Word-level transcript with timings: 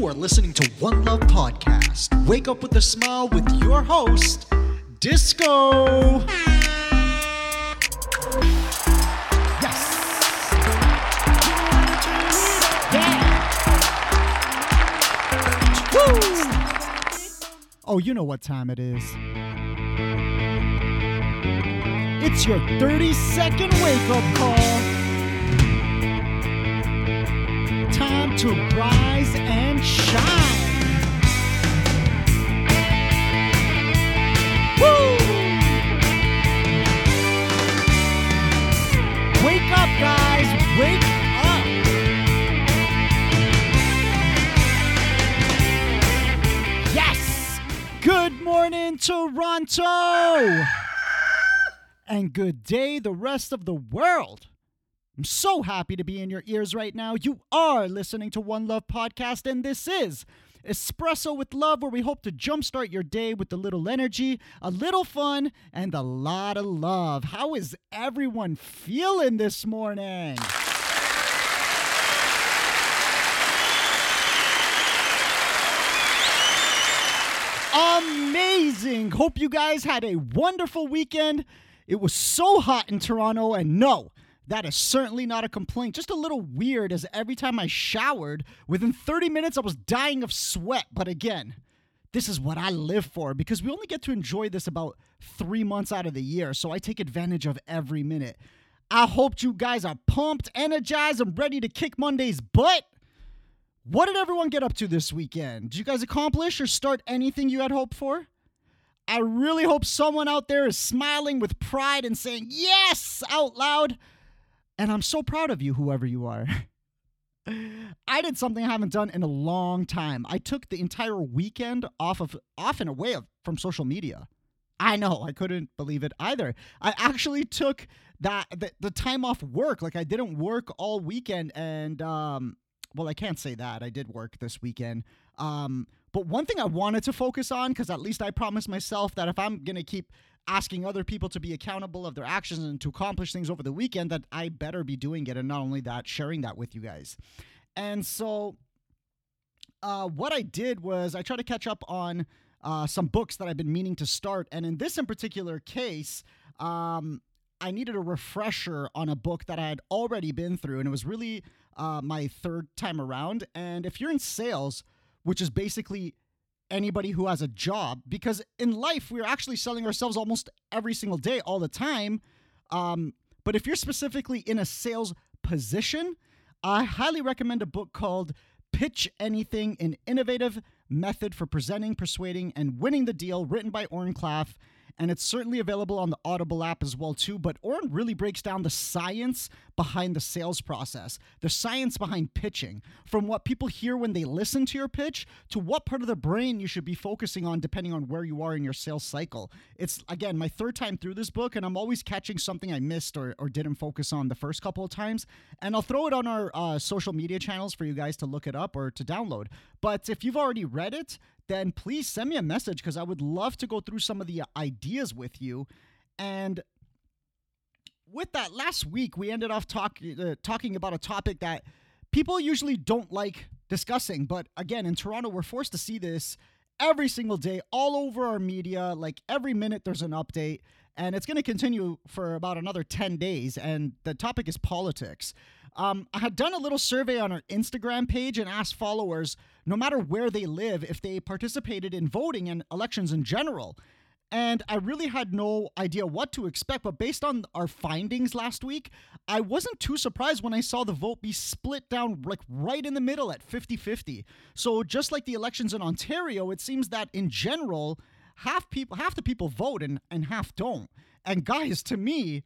You 0.00 0.06
are 0.06 0.14
listening 0.14 0.54
to 0.54 0.66
One 0.78 1.04
Love 1.04 1.20
Podcast. 1.20 2.26
Wake 2.26 2.48
up 2.48 2.62
with 2.62 2.74
a 2.74 2.80
smile 2.80 3.28
with 3.28 3.46
your 3.62 3.82
host, 3.82 4.50
Disco. 4.98 6.20
Yes. 9.60 9.76
Yeah. 12.94 13.26
Oh, 17.84 17.98
you 17.98 18.14
know 18.14 18.24
what 18.24 18.40
time 18.40 18.70
it 18.70 18.78
is. 18.78 19.04
It's 22.24 22.46
your 22.46 22.58
30 22.78 23.12
second 23.12 23.70
wake 23.82 24.08
up 24.08 24.34
call. 24.36 24.89
To 28.40 28.54
rise 28.74 29.34
and 29.34 29.84
shine. 29.84 30.22
Woo! 34.80 35.12
Wake 39.44 39.70
up, 39.76 39.90
guys. 40.00 40.48
Wake 40.80 41.04
up. 41.44 41.66
Yes. 46.94 47.60
Good 48.00 48.40
morning, 48.40 48.96
Toronto. 48.96 50.64
And 52.08 52.32
good 52.32 52.64
day, 52.64 53.00
the 53.00 53.12
rest 53.12 53.52
of 53.52 53.66
the 53.66 53.74
world. 53.74 54.46
I'm 55.16 55.24
so 55.24 55.62
happy 55.62 55.96
to 55.96 56.04
be 56.04 56.20
in 56.22 56.30
your 56.30 56.42
ears 56.46 56.74
right 56.74 56.94
now. 56.94 57.14
You 57.20 57.40
are 57.52 57.88
listening 57.88 58.30
to 58.30 58.40
One 58.40 58.66
Love 58.66 58.84
Podcast, 58.86 59.48
and 59.50 59.64
this 59.64 59.88
is 59.88 60.24
Espresso 60.66 61.36
with 61.36 61.52
Love, 61.52 61.82
where 61.82 61.90
we 61.90 62.00
hope 62.00 62.22
to 62.22 62.32
jumpstart 62.32 62.92
your 62.92 63.02
day 63.02 63.34
with 63.34 63.52
a 63.52 63.56
little 63.56 63.88
energy, 63.88 64.40
a 64.62 64.70
little 64.70 65.04
fun, 65.04 65.52
and 65.72 65.94
a 65.94 66.00
lot 66.00 66.56
of 66.56 66.64
love. 66.64 67.24
How 67.24 67.54
is 67.54 67.76
everyone 67.92 68.54
feeling 68.54 69.36
this 69.36 69.66
morning? 69.66 70.38
Amazing. 77.74 79.10
Hope 79.12 79.38
you 79.38 79.48
guys 79.48 79.84
had 79.84 80.04
a 80.04 80.16
wonderful 80.16 80.86
weekend. 80.88 81.44
It 81.86 82.00
was 82.00 82.12
so 82.12 82.60
hot 82.60 82.88
in 82.90 83.00
Toronto, 83.00 83.54
and 83.54 83.78
no, 83.78 84.12
that 84.50 84.64
is 84.64 84.74
certainly 84.74 85.26
not 85.26 85.44
a 85.44 85.48
complaint. 85.48 85.94
Just 85.94 86.10
a 86.10 86.14
little 86.14 86.40
weird 86.40 86.92
as 86.92 87.06
every 87.12 87.36
time 87.36 87.60
I 87.60 87.68
showered, 87.68 88.44
within 88.66 88.92
30 88.92 89.28
minutes 89.28 89.56
I 89.56 89.60
was 89.60 89.76
dying 89.76 90.24
of 90.24 90.32
sweat. 90.32 90.86
But 90.92 91.06
again, 91.06 91.54
this 92.12 92.28
is 92.28 92.40
what 92.40 92.58
I 92.58 92.70
live 92.70 93.06
for 93.06 93.32
because 93.32 93.62
we 93.62 93.70
only 93.70 93.86
get 93.86 94.02
to 94.02 94.12
enjoy 94.12 94.48
this 94.48 94.66
about 94.66 94.98
three 95.20 95.62
months 95.62 95.92
out 95.92 96.04
of 96.04 96.14
the 96.14 96.22
year. 96.22 96.52
So 96.52 96.72
I 96.72 96.78
take 96.78 96.98
advantage 96.98 97.46
of 97.46 97.60
every 97.68 98.02
minute. 98.02 98.38
I 98.90 99.06
hope 99.06 99.40
you 99.40 99.52
guys 99.52 99.84
are 99.84 99.94
pumped, 100.08 100.50
energized, 100.52 101.20
and 101.20 101.38
ready 101.38 101.60
to 101.60 101.68
kick 101.68 101.96
Monday's 101.96 102.40
butt. 102.40 102.82
What 103.84 104.06
did 104.06 104.16
everyone 104.16 104.48
get 104.48 104.64
up 104.64 104.74
to 104.74 104.88
this 104.88 105.12
weekend? 105.12 105.70
Did 105.70 105.78
you 105.78 105.84
guys 105.84 106.02
accomplish 106.02 106.60
or 106.60 106.66
start 106.66 107.02
anything 107.06 107.48
you 107.50 107.60
had 107.60 107.70
hoped 107.70 107.94
for? 107.94 108.26
I 109.06 109.20
really 109.20 109.64
hope 109.64 109.84
someone 109.84 110.26
out 110.26 110.48
there 110.48 110.66
is 110.66 110.76
smiling 110.76 111.38
with 111.38 111.60
pride 111.60 112.04
and 112.04 112.18
saying 112.18 112.46
yes 112.48 113.22
out 113.30 113.56
loud. 113.56 113.96
And 114.80 114.90
I'm 114.90 115.02
so 115.02 115.22
proud 115.22 115.50
of 115.50 115.60
you, 115.60 115.74
whoever 115.74 116.06
you 116.06 116.24
are. 116.24 116.46
I 118.08 118.22
did 118.22 118.38
something 118.38 118.64
I 118.64 118.70
haven't 118.70 118.92
done 118.92 119.10
in 119.10 119.22
a 119.22 119.26
long 119.26 119.84
time. 119.84 120.24
I 120.26 120.38
took 120.38 120.70
the 120.70 120.80
entire 120.80 121.20
weekend 121.20 121.84
off 122.00 122.22
of 122.22 122.34
off 122.56 122.80
and 122.80 122.88
away 122.88 123.12
of, 123.12 123.26
from 123.44 123.58
social 123.58 123.84
media. 123.84 124.26
I 124.78 124.96
know, 124.96 125.22
I 125.22 125.32
couldn't 125.32 125.68
believe 125.76 126.02
it 126.02 126.14
either. 126.18 126.54
I 126.80 126.94
actually 126.96 127.44
took 127.44 127.86
that 128.20 128.46
the, 128.56 128.70
the 128.80 128.90
time 128.90 129.22
off 129.22 129.42
work. 129.42 129.82
Like 129.82 129.96
I 129.96 130.04
didn't 130.04 130.38
work 130.38 130.68
all 130.78 130.98
weekend 130.98 131.52
and 131.54 132.00
um 132.00 132.56
well, 132.96 133.06
I 133.06 133.14
can't 133.14 133.38
say 133.38 133.54
that. 133.56 133.82
I 133.82 133.90
did 133.90 134.08
work 134.08 134.38
this 134.38 134.62
weekend. 134.62 135.04
Um 135.36 135.88
but 136.10 136.24
one 136.24 136.46
thing 136.46 136.58
I 136.58 136.64
wanted 136.64 137.04
to 137.04 137.12
focus 137.12 137.52
on 137.52 137.74
cuz 137.74 137.90
at 137.90 138.00
least 138.00 138.22
I 138.22 138.30
promised 138.30 138.70
myself 138.70 139.14
that 139.16 139.28
if 139.28 139.38
I'm 139.38 139.62
going 139.62 139.76
to 139.76 139.84
keep 139.84 140.10
asking 140.50 140.84
other 140.84 141.04
people 141.04 141.28
to 141.28 141.38
be 141.38 141.52
accountable 141.52 142.04
of 142.04 142.16
their 142.16 142.24
actions 142.24 142.64
and 142.64 142.80
to 142.80 142.88
accomplish 142.88 143.32
things 143.32 143.48
over 143.48 143.62
the 143.62 143.72
weekend 143.72 144.10
that 144.10 144.22
I 144.32 144.48
better 144.48 144.82
be 144.82 144.96
doing 144.96 145.28
it 145.28 145.36
and 145.36 145.46
not 145.46 145.60
only 145.60 145.80
that 145.82 146.08
sharing 146.08 146.40
that 146.40 146.58
with 146.58 146.74
you 146.74 146.80
guys. 146.80 147.16
And 147.76 148.04
so 148.04 148.56
uh, 149.80 150.08
what 150.08 150.32
I 150.32 150.42
did 150.42 150.80
was 150.80 151.14
I 151.14 151.22
tried 151.22 151.36
to 151.36 151.44
catch 151.44 151.68
up 151.68 151.84
on 151.86 152.26
uh, 152.64 152.88
some 152.88 153.06
books 153.06 153.36
that 153.36 153.46
I've 153.46 153.56
been 153.56 153.72
meaning 153.72 153.94
to 153.96 154.06
start 154.06 154.48
and 154.50 154.66
in 154.66 154.76
this 154.78 154.98
in 154.98 155.06
particular 155.06 155.60
case 155.60 156.24
um, 156.58 157.22
I 157.60 157.70
needed 157.70 157.94
a 157.94 158.00
refresher 158.00 158.90
on 158.94 159.08
a 159.08 159.16
book 159.16 159.46
that 159.46 159.58
I 159.58 159.68
had 159.68 159.80
already 159.88 160.32
been 160.32 160.56
through 160.56 160.80
and 160.80 160.88
it 160.88 160.90
was 160.90 161.06
really 161.06 161.44
uh, 161.76 162.00
my 162.02 162.26
third 162.26 162.66
time 162.76 163.00
around 163.00 163.46
and 163.54 163.86
if 163.86 164.00
you're 164.00 164.10
in 164.10 164.18
sales 164.18 164.82
which 165.22 165.40
is 165.40 165.48
basically 165.48 166.14
anybody 166.70 167.10
who 167.10 167.26
has 167.26 167.42
a 167.42 167.48
job 167.48 168.02
because 168.08 168.42
in 168.58 168.72
life 168.72 169.10
we're 169.10 169.24
actually 169.24 169.56
selling 169.56 169.86
ourselves 169.86 170.16
almost 170.16 170.48
every 170.72 170.94
single 170.94 171.18
day 171.18 171.40
all 171.40 171.58
the 171.58 171.68
time. 171.68 172.20
Um, 172.70 173.14
but 173.44 173.56
if 173.56 173.66
you're 173.66 173.76
specifically 173.76 174.40
in 174.40 174.58
a 174.58 174.64
sales 174.64 175.14
position 175.42 176.16
i 176.62 176.84
highly 176.84 177.20
recommend 177.20 177.62
a 177.62 177.66
book 177.66 177.92
called 177.92 178.32
pitch 178.72 179.08
anything 179.18 179.76
an 179.80 179.96
innovative 180.06 180.60
method 180.88 181.34
for 181.34 181.46
presenting 181.46 181.94
persuading 181.94 182.52
and 182.54 182.78
winning 182.80 183.04
the 183.04 183.12
deal 183.12 183.44
written 183.44 183.70
by 183.70 183.86
Oren 183.86 184.14
Klaff 184.14 184.54
and 184.98 185.10
it's 185.10 185.22
certainly 185.22 185.58
available 185.58 185.98
on 185.98 186.10
the 186.10 186.18
Audible 186.24 186.62
app 186.64 186.82
as 186.82 186.96
well 186.96 187.14
too. 187.14 187.38
But 187.38 187.56
Oren 187.62 187.90
really 187.90 188.14
breaks 188.14 188.42
down 188.42 188.62
the 188.62 188.70
science 188.70 189.48
behind 189.76 190.14
the 190.14 190.20
sales 190.20 190.60
process, 190.60 191.18
the 191.40 191.48
science 191.48 191.96
behind 191.96 192.34
pitching, 192.34 192.82
from 193.06 193.26
what 193.26 193.44
people 193.44 193.68
hear 193.68 193.96
when 193.96 194.12
they 194.12 194.24
listen 194.24 194.66
to 194.66 194.78
your 194.78 194.88
pitch 194.88 195.26
to 195.48 195.58
what 195.58 195.86
part 195.86 196.02
of 196.02 196.06
the 196.06 196.16
brain 196.16 196.60
you 196.60 196.66
should 196.66 196.84
be 196.84 196.94
focusing 196.94 197.46
on 197.46 197.60
depending 197.60 197.92
on 197.92 198.08
where 198.08 198.24
you 198.24 198.42
are 198.42 198.54
in 198.54 198.62
your 198.62 198.72
sales 198.72 199.04
cycle. 199.04 199.50
It's 199.76 200.04
again 200.08 200.36
my 200.36 200.48
third 200.48 200.76
time 200.76 200.98
through 200.98 201.14
this 201.14 201.30
book, 201.30 201.56
and 201.56 201.64
I'm 201.64 201.76
always 201.76 202.02
catching 202.02 202.38
something 202.38 202.72
I 202.72 202.80
missed 202.80 203.16
or, 203.16 203.34
or 203.38 203.48
didn't 203.48 203.76
focus 203.76 204.12
on 204.12 204.28
the 204.28 204.34
first 204.34 204.62
couple 204.62 204.84
of 204.84 204.90
times. 204.90 205.26
And 205.62 205.74
I'll 205.74 205.82
throw 205.82 206.06
it 206.06 206.12
on 206.12 206.26
our 206.26 206.50
uh, 206.54 206.78
social 206.78 207.12
media 207.12 207.38
channels 207.38 207.74
for 207.74 207.84
you 207.84 207.94
guys 207.94 208.16
to 208.18 208.26
look 208.26 208.46
it 208.46 208.54
up 208.54 208.76
or 208.76 208.90
to 208.90 209.04
download. 209.04 209.46
But 209.80 210.08
if 210.08 210.24
you've 210.24 210.36
already 210.36 210.64
read 210.64 210.94
it, 210.94 211.18
then 211.50 211.72
please 211.72 212.06
send 212.06 212.30
me 212.30 212.36
a 212.36 212.42
message 212.42 212.78
because 212.78 212.96
I 212.96 213.02
would 213.02 213.20
love 213.20 213.56
to 213.58 213.66
go 213.66 213.80
through 213.80 213.98
some 213.98 214.20
of 214.20 214.26
the 214.28 214.42
ideas 214.56 215.12
with 215.12 215.42
you. 215.42 215.66
And 216.18 216.62
with 218.10 218.32
that, 218.32 218.52
last 218.52 218.86
week 218.86 219.16
we 219.16 219.30
ended 219.30 219.50
off 219.50 219.66
talk, 219.66 219.98
uh, 220.18 220.36
talking 220.42 220.76
about 220.76 220.94
a 220.94 220.98
topic 220.98 221.40
that 221.40 221.64
people 222.12 222.38
usually 222.38 222.76
don't 222.76 223.12
like 223.12 223.48
discussing. 223.68 224.26
But 224.26 224.46
again, 224.56 224.86
in 224.86 224.94
Toronto, 224.94 225.28
we're 225.28 225.42
forced 225.42 225.72
to 225.72 225.78
see 225.78 225.98
this 225.98 226.36
every 226.78 227.08
single 227.08 227.36
day, 227.36 227.60
all 227.72 227.96
over 227.96 228.26
our 228.26 228.38
media. 228.38 228.94
Like 228.94 229.20
every 229.28 229.54
minute, 229.54 229.84
there's 229.84 230.02
an 230.02 230.12
update. 230.12 230.60
And 230.96 231.14
it's 231.16 231.26
going 231.26 231.36
to 231.36 231.42
continue 231.42 231.98
for 232.06 232.34
about 232.34 232.58
another 232.58 232.84
10 232.84 233.16
days. 233.16 233.56
And 233.56 233.92
the 234.04 234.14
topic 234.14 234.48
is 234.48 234.56
politics. 234.56 235.34
Um, 235.80 236.08
I 236.12 236.18
had 236.18 236.36
done 236.36 236.52
a 236.52 236.58
little 236.58 236.76
survey 236.78 237.18
on 237.18 237.32
our 237.32 237.40
Instagram 237.48 238.06
page 238.06 238.36
and 238.36 238.50
asked 238.50 238.74
followers, 238.74 239.38
no 239.64 239.76
matter 239.76 239.98
where 239.98 240.28
they 240.28 240.44
live, 240.44 240.84
if 240.84 241.00
they 241.00 241.20
participated 241.20 241.94
in 241.94 242.06
voting 242.06 242.50
and 242.50 242.62
elections 242.70 243.14
in 243.14 243.24
general. 243.24 243.78
And 244.30 244.62
I 244.68 244.74
really 244.76 245.06
had 245.06 245.32
no 245.32 245.70
idea 245.78 246.04
what 246.04 246.32
to 246.32 246.44
expect, 246.44 246.82
but 246.82 246.98
based 246.98 247.24
on 247.24 247.46
our 247.54 247.66
findings 247.66 248.34
last 248.34 248.62
week, 248.62 248.90
I 249.26 249.40
wasn't 249.40 249.80
too 249.80 249.96
surprised 249.96 250.42
when 250.42 250.52
I 250.52 250.60
saw 250.60 250.84
the 250.84 250.92
vote 250.92 251.22
be 251.22 251.32
split 251.32 251.88
down 251.88 252.20
like 252.26 252.40
right 252.46 252.84
in 252.84 252.92
the 252.92 253.00
middle 253.00 253.32
at 253.32 253.42
50 253.42 253.76
50. 253.78 254.26
So, 254.54 254.82
just 254.82 255.10
like 255.10 255.24
the 255.24 255.32
elections 255.32 255.72
in 255.72 255.80
Ontario, 255.80 256.50
it 256.50 256.60
seems 256.60 256.90
that 256.90 257.08
in 257.14 257.30
general, 257.30 257.98
half 258.36 258.68
people 258.68 258.98
half 258.98 259.14
the 259.14 259.22
people 259.22 259.48
vote 259.48 259.82
and, 259.82 259.98
and 260.10 260.26
half 260.26 260.54
don't. 260.54 260.90
And 261.24 261.42
guys, 261.42 261.82
to 261.84 261.96
me, 261.96 262.44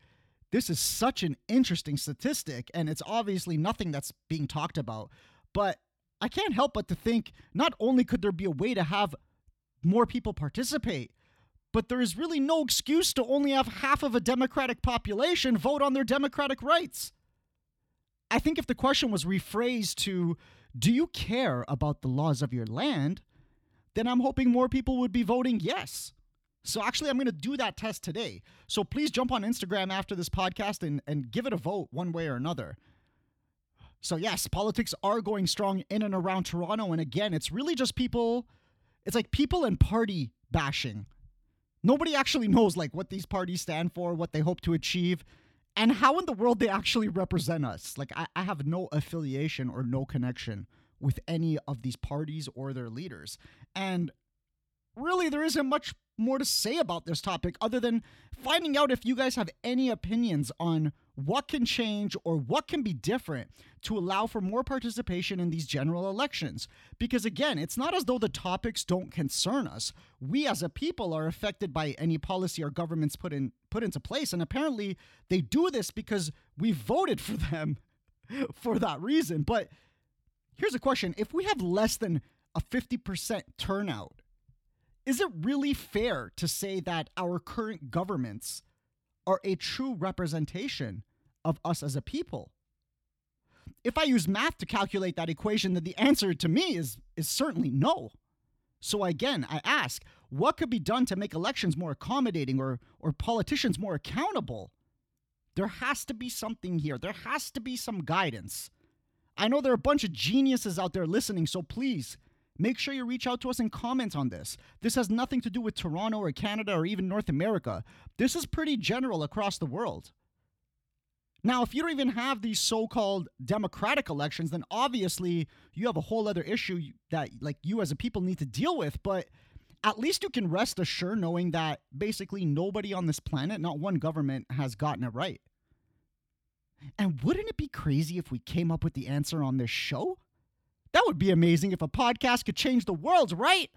this 0.54 0.70
is 0.70 0.78
such 0.78 1.24
an 1.24 1.36
interesting 1.48 1.96
statistic, 1.96 2.70
and 2.72 2.88
it's 2.88 3.02
obviously 3.04 3.56
nothing 3.56 3.90
that's 3.90 4.12
being 4.28 4.46
talked 4.46 4.78
about. 4.78 5.10
But 5.52 5.80
I 6.20 6.28
can't 6.28 6.54
help 6.54 6.74
but 6.74 6.86
to 6.86 6.94
think 6.94 7.32
not 7.52 7.74
only 7.80 8.04
could 8.04 8.22
there 8.22 8.30
be 8.30 8.44
a 8.44 8.52
way 8.52 8.72
to 8.72 8.84
have 8.84 9.16
more 9.82 10.06
people 10.06 10.32
participate, 10.32 11.10
but 11.72 11.88
there 11.88 12.00
is 12.00 12.16
really 12.16 12.38
no 12.38 12.62
excuse 12.62 13.12
to 13.14 13.24
only 13.24 13.50
have 13.50 13.66
half 13.66 14.04
of 14.04 14.14
a 14.14 14.20
Democratic 14.20 14.80
population 14.80 15.58
vote 15.58 15.82
on 15.82 15.92
their 15.92 16.04
democratic 16.04 16.62
rights. 16.62 17.10
I 18.30 18.38
think 18.38 18.56
if 18.56 18.68
the 18.68 18.76
question 18.76 19.10
was 19.10 19.24
rephrased 19.24 19.96
to, 20.04 20.36
Do 20.78 20.92
you 20.92 21.08
care 21.08 21.64
about 21.66 22.00
the 22.00 22.08
laws 22.08 22.42
of 22.42 22.54
your 22.54 22.66
land? 22.66 23.22
then 23.94 24.06
I'm 24.06 24.20
hoping 24.20 24.50
more 24.50 24.68
people 24.68 24.98
would 24.98 25.12
be 25.12 25.24
voting 25.24 25.58
yes. 25.58 26.12
So 26.64 26.82
actually, 26.82 27.10
I'm 27.10 27.16
going 27.16 27.26
to 27.26 27.32
do 27.32 27.56
that 27.58 27.76
test 27.76 28.02
today. 28.02 28.40
So 28.66 28.84
please 28.84 29.10
jump 29.10 29.30
on 29.30 29.42
Instagram 29.42 29.92
after 29.92 30.14
this 30.14 30.30
podcast 30.30 30.82
and, 30.82 31.02
and 31.06 31.30
give 31.30 31.46
it 31.46 31.52
a 31.52 31.58
vote 31.58 31.88
one 31.90 32.10
way 32.10 32.26
or 32.26 32.36
another. 32.36 32.76
So, 34.00 34.16
yes, 34.16 34.46
politics 34.48 34.94
are 35.02 35.20
going 35.20 35.46
strong 35.46 35.82
in 35.88 36.02
and 36.02 36.14
around 36.14 36.44
Toronto. 36.44 36.92
And 36.92 37.00
again, 37.00 37.32
it's 37.32 37.52
really 37.52 37.74
just 37.74 37.94
people, 37.94 38.46
it's 39.04 39.14
like 39.14 39.30
people 39.30 39.64
and 39.64 39.78
party 39.78 40.30
bashing. 40.50 41.06
Nobody 41.82 42.14
actually 42.14 42.48
knows 42.48 42.76
like 42.76 42.94
what 42.94 43.10
these 43.10 43.26
parties 43.26 43.60
stand 43.60 43.92
for, 43.94 44.14
what 44.14 44.32
they 44.32 44.40
hope 44.40 44.60
to 44.62 44.72
achieve, 44.72 45.24
and 45.76 45.92
how 45.92 46.18
in 46.18 46.26
the 46.26 46.32
world 46.32 46.60
they 46.60 46.68
actually 46.68 47.08
represent 47.08 47.64
us. 47.64 47.98
Like, 47.98 48.12
I, 48.16 48.26
I 48.34 48.42
have 48.42 48.66
no 48.66 48.88
affiliation 48.90 49.68
or 49.68 49.82
no 49.82 50.04
connection 50.04 50.66
with 51.00 51.18
any 51.28 51.58
of 51.66 51.82
these 51.82 51.96
parties 51.96 52.48
or 52.54 52.72
their 52.72 52.88
leaders. 52.88 53.36
And 53.74 54.10
really, 54.96 55.28
there 55.28 55.44
isn't 55.44 55.66
much 55.66 55.94
more 56.16 56.38
to 56.38 56.44
say 56.44 56.78
about 56.78 57.06
this 57.06 57.20
topic 57.20 57.56
other 57.60 57.80
than 57.80 58.02
finding 58.36 58.76
out 58.76 58.90
if 58.90 59.04
you 59.04 59.16
guys 59.16 59.34
have 59.34 59.50
any 59.62 59.90
opinions 59.90 60.52
on 60.60 60.92
what 61.16 61.48
can 61.48 61.64
change 61.64 62.16
or 62.24 62.36
what 62.36 62.66
can 62.66 62.82
be 62.82 62.92
different 62.92 63.50
to 63.82 63.96
allow 63.96 64.26
for 64.26 64.40
more 64.40 64.64
participation 64.64 65.38
in 65.38 65.50
these 65.50 65.66
general 65.66 66.08
elections. 66.08 66.66
Because 66.98 67.24
again, 67.24 67.58
it's 67.58 67.76
not 67.76 67.94
as 67.94 68.04
though 68.04 68.18
the 68.18 68.28
topics 68.28 68.84
don't 68.84 69.10
concern 69.10 69.66
us. 69.66 69.92
We 70.20 70.46
as 70.46 70.62
a 70.62 70.68
people 70.68 71.12
are 71.12 71.26
affected 71.26 71.72
by 71.72 71.94
any 71.98 72.18
policy 72.18 72.62
our 72.62 72.70
governments 72.70 73.16
put 73.16 73.32
in 73.32 73.52
put 73.70 73.84
into 73.84 74.00
place 74.00 74.32
and 74.32 74.40
apparently 74.40 74.96
they 75.28 75.40
do 75.40 75.70
this 75.70 75.90
because 75.90 76.30
we 76.56 76.70
voted 76.72 77.20
for 77.20 77.36
them 77.36 77.76
for 78.54 78.78
that 78.78 79.00
reason. 79.00 79.42
But 79.42 79.68
here's 80.56 80.74
a 80.74 80.80
question, 80.80 81.14
if 81.16 81.32
we 81.34 81.44
have 81.44 81.60
less 81.60 81.96
than 81.96 82.22
a 82.54 82.60
50% 82.60 83.42
turnout 83.58 84.22
is 85.06 85.20
it 85.20 85.30
really 85.42 85.74
fair 85.74 86.32
to 86.36 86.48
say 86.48 86.80
that 86.80 87.10
our 87.16 87.38
current 87.38 87.90
governments 87.90 88.62
are 89.26 89.40
a 89.44 89.54
true 89.54 89.94
representation 89.94 91.02
of 91.44 91.60
us 91.64 91.82
as 91.82 91.96
a 91.96 92.02
people? 92.02 92.50
If 93.82 93.98
I 93.98 94.04
use 94.04 94.26
math 94.26 94.58
to 94.58 94.66
calculate 94.66 95.16
that 95.16 95.28
equation, 95.28 95.74
then 95.74 95.84
the 95.84 95.96
answer 95.96 96.32
to 96.32 96.48
me 96.48 96.76
is, 96.76 96.96
is 97.16 97.28
certainly 97.28 97.70
no. 97.70 98.10
So 98.80 99.04
again, 99.04 99.46
I 99.48 99.60
ask, 99.64 100.02
what 100.30 100.56
could 100.56 100.70
be 100.70 100.78
done 100.78 101.06
to 101.06 101.16
make 101.16 101.34
elections 101.34 101.76
more 101.76 101.90
accommodating 101.90 102.58
or, 102.58 102.80
or 102.98 103.12
politicians 103.12 103.78
more 103.78 103.94
accountable? 103.94 104.72
There 105.54 105.68
has 105.68 106.04
to 106.06 106.14
be 106.14 106.28
something 106.28 106.78
here. 106.78 106.98
There 106.98 107.14
has 107.24 107.50
to 107.52 107.60
be 107.60 107.76
some 107.76 108.00
guidance. 108.04 108.70
I 109.36 109.48
know 109.48 109.60
there 109.60 109.72
are 109.72 109.76
a 109.76 109.78
bunch 109.78 110.04
of 110.04 110.12
geniuses 110.12 110.78
out 110.78 110.92
there 110.92 111.06
listening, 111.06 111.46
so 111.46 111.62
please 111.62 112.16
Make 112.58 112.78
sure 112.78 112.94
you 112.94 113.04
reach 113.04 113.26
out 113.26 113.40
to 113.40 113.50
us 113.50 113.58
and 113.58 113.70
comment 113.72 114.14
on 114.14 114.28
this. 114.28 114.56
This 114.80 114.94
has 114.94 115.10
nothing 115.10 115.40
to 115.40 115.50
do 115.50 115.60
with 115.60 115.74
Toronto 115.74 116.18
or 116.18 116.30
Canada 116.30 116.74
or 116.74 116.86
even 116.86 117.08
North 117.08 117.28
America. 117.28 117.82
This 118.16 118.36
is 118.36 118.46
pretty 118.46 118.76
general 118.76 119.22
across 119.22 119.58
the 119.58 119.66
world. 119.66 120.12
Now, 121.42 121.62
if 121.62 121.74
you 121.74 121.82
don't 121.82 121.90
even 121.90 122.10
have 122.10 122.40
these 122.40 122.58
so-called 122.58 123.28
democratic 123.44 124.08
elections, 124.08 124.50
then 124.50 124.64
obviously 124.70 125.46
you 125.74 125.86
have 125.86 125.96
a 125.96 126.02
whole 126.02 126.26
other 126.26 126.42
issue 126.42 126.80
that 127.10 127.28
like 127.40 127.58
you 127.62 127.82
as 127.82 127.90
a 127.90 127.96
people 127.96 128.22
need 128.22 128.38
to 128.38 128.46
deal 128.46 128.78
with, 128.78 129.02
but 129.02 129.26
at 129.82 129.98
least 129.98 130.22
you 130.22 130.30
can 130.30 130.48
rest 130.48 130.78
assured 130.78 131.20
knowing 131.20 131.50
that 131.50 131.80
basically 131.96 132.46
nobody 132.46 132.94
on 132.94 133.04
this 133.04 133.20
planet, 133.20 133.60
not 133.60 133.78
one 133.78 133.96
government 133.96 134.46
has 134.50 134.74
gotten 134.74 135.04
it 135.04 135.12
right. 135.12 135.42
And 136.98 137.20
wouldn't 137.22 137.48
it 137.48 137.58
be 137.58 137.68
crazy 137.68 138.16
if 138.16 138.30
we 138.30 138.38
came 138.38 138.70
up 138.70 138.82
with 138.82 138.94
the 138.94 139.08
answer 139.08 139.42
on 139.42 139.58
this 139.58 139.70
show? 139.70 140.18
That 140.94 141.02
would 141.06 141.18
be 141.18 141.32
amazing 141.32 141.72
if 141.72 141.82
a 141.82 141.88
podcast 141.88 142.44
could 142.44 142.54
change 142.54 142.84
the 142.84 142.92
world, 142.94 143.32
right? 143.36 143.68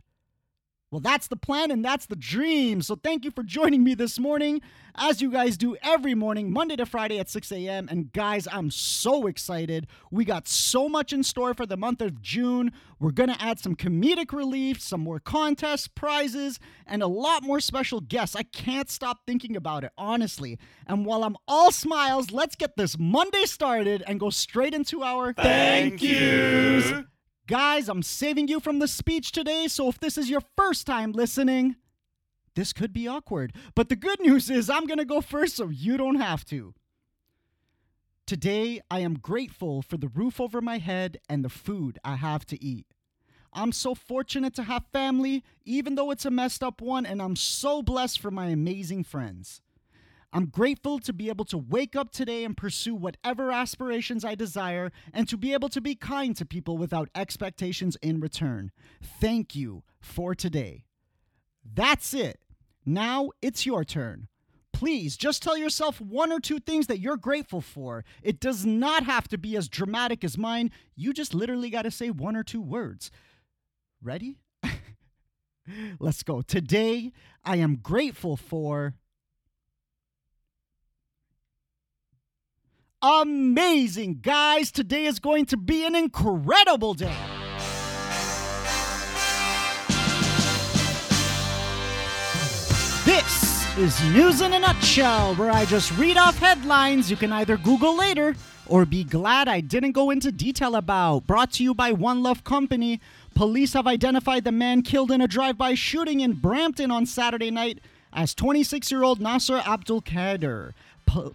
Well, 0.90 1.02
that's 1.02 1.28
the 1.28 1.36
plan 1.36 1.70
and 1.70 1.84
that's 1.84 2.06
the 2.06 2.16
dream. 2.16 2.82
So, 2.82 2.96
thank 2.96 3.26
you 3.26 3.32
for 3.32 3.44
joining 3.44 3.84
me 3.84 3.94
this 3.94 4.18
morning, 4.18 4.62
as 4.96 5.22
you 5.22 5.30
guys 5.30 5.58
do 5.58 5.76
every 5.84 6.16
morning, 6.16 6.50
Monday 6.52 6.78
to 6.78 6.86
Friday 6.86 7.20
at 7.20 7.30
6 7.30 7.52
a.m. 7.52 7.90
And, 7.92 8.14
guys, 8.14 8.48
I'm 8.50 8.72
so 8.72 9.28
excited. 9.28 9.88
We 10.12 10.24
got 10.24 10.48
so 10.48 10.88
much 10.88 11.12
in 11.12 11.24
store 11.24 11.54
for 11.54 11.66
the 11.66 11.76
month 11.76 12.02
of 12.02 12.22
June. 12.22 12.72
We're 13.02 13.12
going 13.12 13.30
to 13.30 13.42
add 13.42 13.60
some 13.60 13.76
comedic 13.76 14.32
relief, 14.32 14.80
some 14.82 15.02
more 15.02 15.20
contests, 15.20 15.90
prizes, 15.90 16.58
and 16.86 17.04
a 17.04 17.08
lot 17.08 17.44
more 17.44 17.60
special 17.60 18.00
guests. 18.00 18.34
I 18.34 18.44
can't 18.44 18.90
stop 18.90 19.26
thinking 19.26 19.58
about 19.58 19.84
it, 19.84 19.92
honestly. 19.98 20.58
And 20.88 21.06
while 21.06 21.26
I'm 21.26 21.36
all 21.50 21.74
smiles, 21.74 22.32
let's 22.32 22.56
get 22.56 22.78
this 22.78 22.98
Monday 22.98 23.44
started 23.44 24.06
and 24.08 24.22
go 24.22 24.30
straight 24.30 24.74
into 24.74 25.04
our 25.04 25.34
thank 25.34 26.02
yous. 26.02 26.94
Guys, 27.48 27.88
I'm 27.88 28.04
saving 28.04 28.50
you 28.50 28.60
from 28.60 28.80
the 28.80 28.90
speech 28.90 29.32
today, 29.32 29.70
so 29.70 29.88
if 29.88 30.00
this 30.00 30.18
is 30.18 30.30
your 30.30 30.42
first 30.58 30.86
time 30.86 31.14
listening, 31.14 31.78
this 32.56 32.74
could 32.74 32.92
be 32.92 33.08
awkward. 33.08 33.54
But 33.74 33.88
the 33.88 33.96
good 33.96 34.20
news 34.20 34.50
is 34.50 34.70
I'm 34.70 34.86
going 34.86 34.98
to 34.98 35.06
go 35.06 35.22
first 35.22 35.56
so 35.56 35.70
you 35.70 35.96
don't 35.96 36.20
have 36.20 36.44
to. 36.46 36.74
Today, 38.26 38.82
I 38.92 39.00
am 39.00 39.14
grateful 39.18 39.82
for 39.82 39.96
the 39.96 40.10
roof 40.10 40.42
over 40.42 40.60
my 40.60 40.78
head 40.80 41.20
and 41.30 41.46
the 41.46 41.50
food 41.50 41.98
I 42.04 42.18
have 42.18 42.46
to 42.48 42.62
eat. 42.62 42.86
I'm 43.54 43.72
so 43.72 43.96
fortunate 43.96 44.54
to 44.56 44.64
have 44.64 44.84
family, 44.92 45.46
even 45.64 45.96
though 45.96 46.12
it's 46.12 46.26
a 46.26 46.32
messed 46.32 46.62
up 46.62 46.82
one, 46.82 47.06
and 47.06 47.22
I'm 47.22 47.38
so 47.38 47.82
blessed 47.82 48.20
for 48.20 48.30
my 48.30 48.48
amazing 48.48 49.06
friends. 49.06 49.62
I'm 50.38 50.50
grateful 50.50 51.00
to 51.00 51.14
be 51.14 51.30
able 51.30 51.46
to 51.46 51.58
wake 51.58 51.96
up 51.96 52.12
today 52.12 52.44
and 52.44 52.56
pursue 52.56 52.94
whatever 52.94 53.52
aspirations 53.52 54.24
I 54.24 54.36
desire 54.36 54.92
and 55.12 55.28
to 55.30 55.36
be 55.36 55.52
able 55.52 55.70
to 55.70 55.82
be 55.82 55.96
kind 55.96 56.36
to 56.36 56.46
people 56.46 56.78
without 56.78 57.10
expectations 57.16 57.98
in 58.04 58.20
return. 58.20 58.72
Thank 59.02 59.56
you 59.56 59.82
for 60.00 60.36
today. 60.36 60.84
That's 61.66 62.14
it. 62.14 62.40
Now 62.86 63.32
it's 63.42 63.66
your 63.66 63.84
turn. 63.84 64.28
Please 64.72 65.18
just 65.18 65.42
tell 65.42 65.58
yourself 65.58 66.00
one 66.00 66.32
or 66.32 66.40
two 66.40 66.60
things 66.60 66.86
that 66.86 67.00
you're 67.00 67.18
grateful 67.18 67.60
for. 67.60 68.06
It 68.22 68.40
does 68.40 68.64
not 68.64 69.06
have 69.06 69.28
to 69.30 69.40
be 69.40 69.58
as 69.58 69.68
dramatic 69.68 70.24
as 70.24 70.38
mine. 70.38 70.70
You 70.96 71.14
just 71.14 71.34
literally 71.34 71.72
got 71.72 71.82
to 71.82 71.90
say 71.90 72.12
one 72.12 72.36
or 72.36 72.44
two 72.44 72.62
words. 72.62 73.10
Ready? 74.04 74.38
Let's 76.00 76.22
go. 76.22 76.44
Today, 76.44 77.12
I 77.44 77.56
am 77.56 77.78
grateful 77.78 78.38
for 78.38 78.94
amazing, 83.02 84.20
guys. 84.22 84.72
Today 84.72 85.06
is 85.06 85.20
going 85.20 85.46
to 85.48 85.58
be 85.58 85.86
an 85.86 85.96
incredible 85.96 86.94
day. 86.94 87.16
This 93.06 93.78
is 93.78 94.04
News 94.12 94.42
in 94.42 94.54
a 94.54 94.60
Nutshell, 94.60 95.36
where 95.36 95.52
I 95.52 95.66
just 95.66 95.98
read 95.98 96.18
off 96.18 96.38
headlines 96.40 97.10
you 97.10 97.16
can 97.16 97.32
either 97.32 97.58
Google 97.58 97.96
later 97.96 98.36
or 98.66 98.86
be 98.86 99.04
glad 99.04 99.48
I 99.48 99.62
didn't 99.62 99.94
go 99.94 100.10
into 100.10 100.32
detail 100.32 100.76
about. 100.76 101.26
Brought 101.26 101.54
to 101.54 101.64
you 101.64 101.74
by 101.74 101.94
One 101.94 102.22
Love 102.22 102.44
Company. 102.44 103.00
Police 103.34 103.74
have 103.74 103.88
identified 103.88 104.44
the 104.44 104.52
man 104.52 104.82
killed 104.82 105.12
in 105.12 105.22
a 105.22 105.28
drive 105.28 105.58
by 105.58 105.74
shooting 105.74 106.20
in 106.20 106.34
Brampton 106.34 106.92
on 106.92 107.06
Saturday 107.06 107.50
night 107.50 107.80
as 108.12 108.34
26 108.34 108.92
year 108.92 109.04
old 109.04 109.22
Nasser 109.22 109.62
Abdul 109.66 110.02
Kader. 110.02 110.74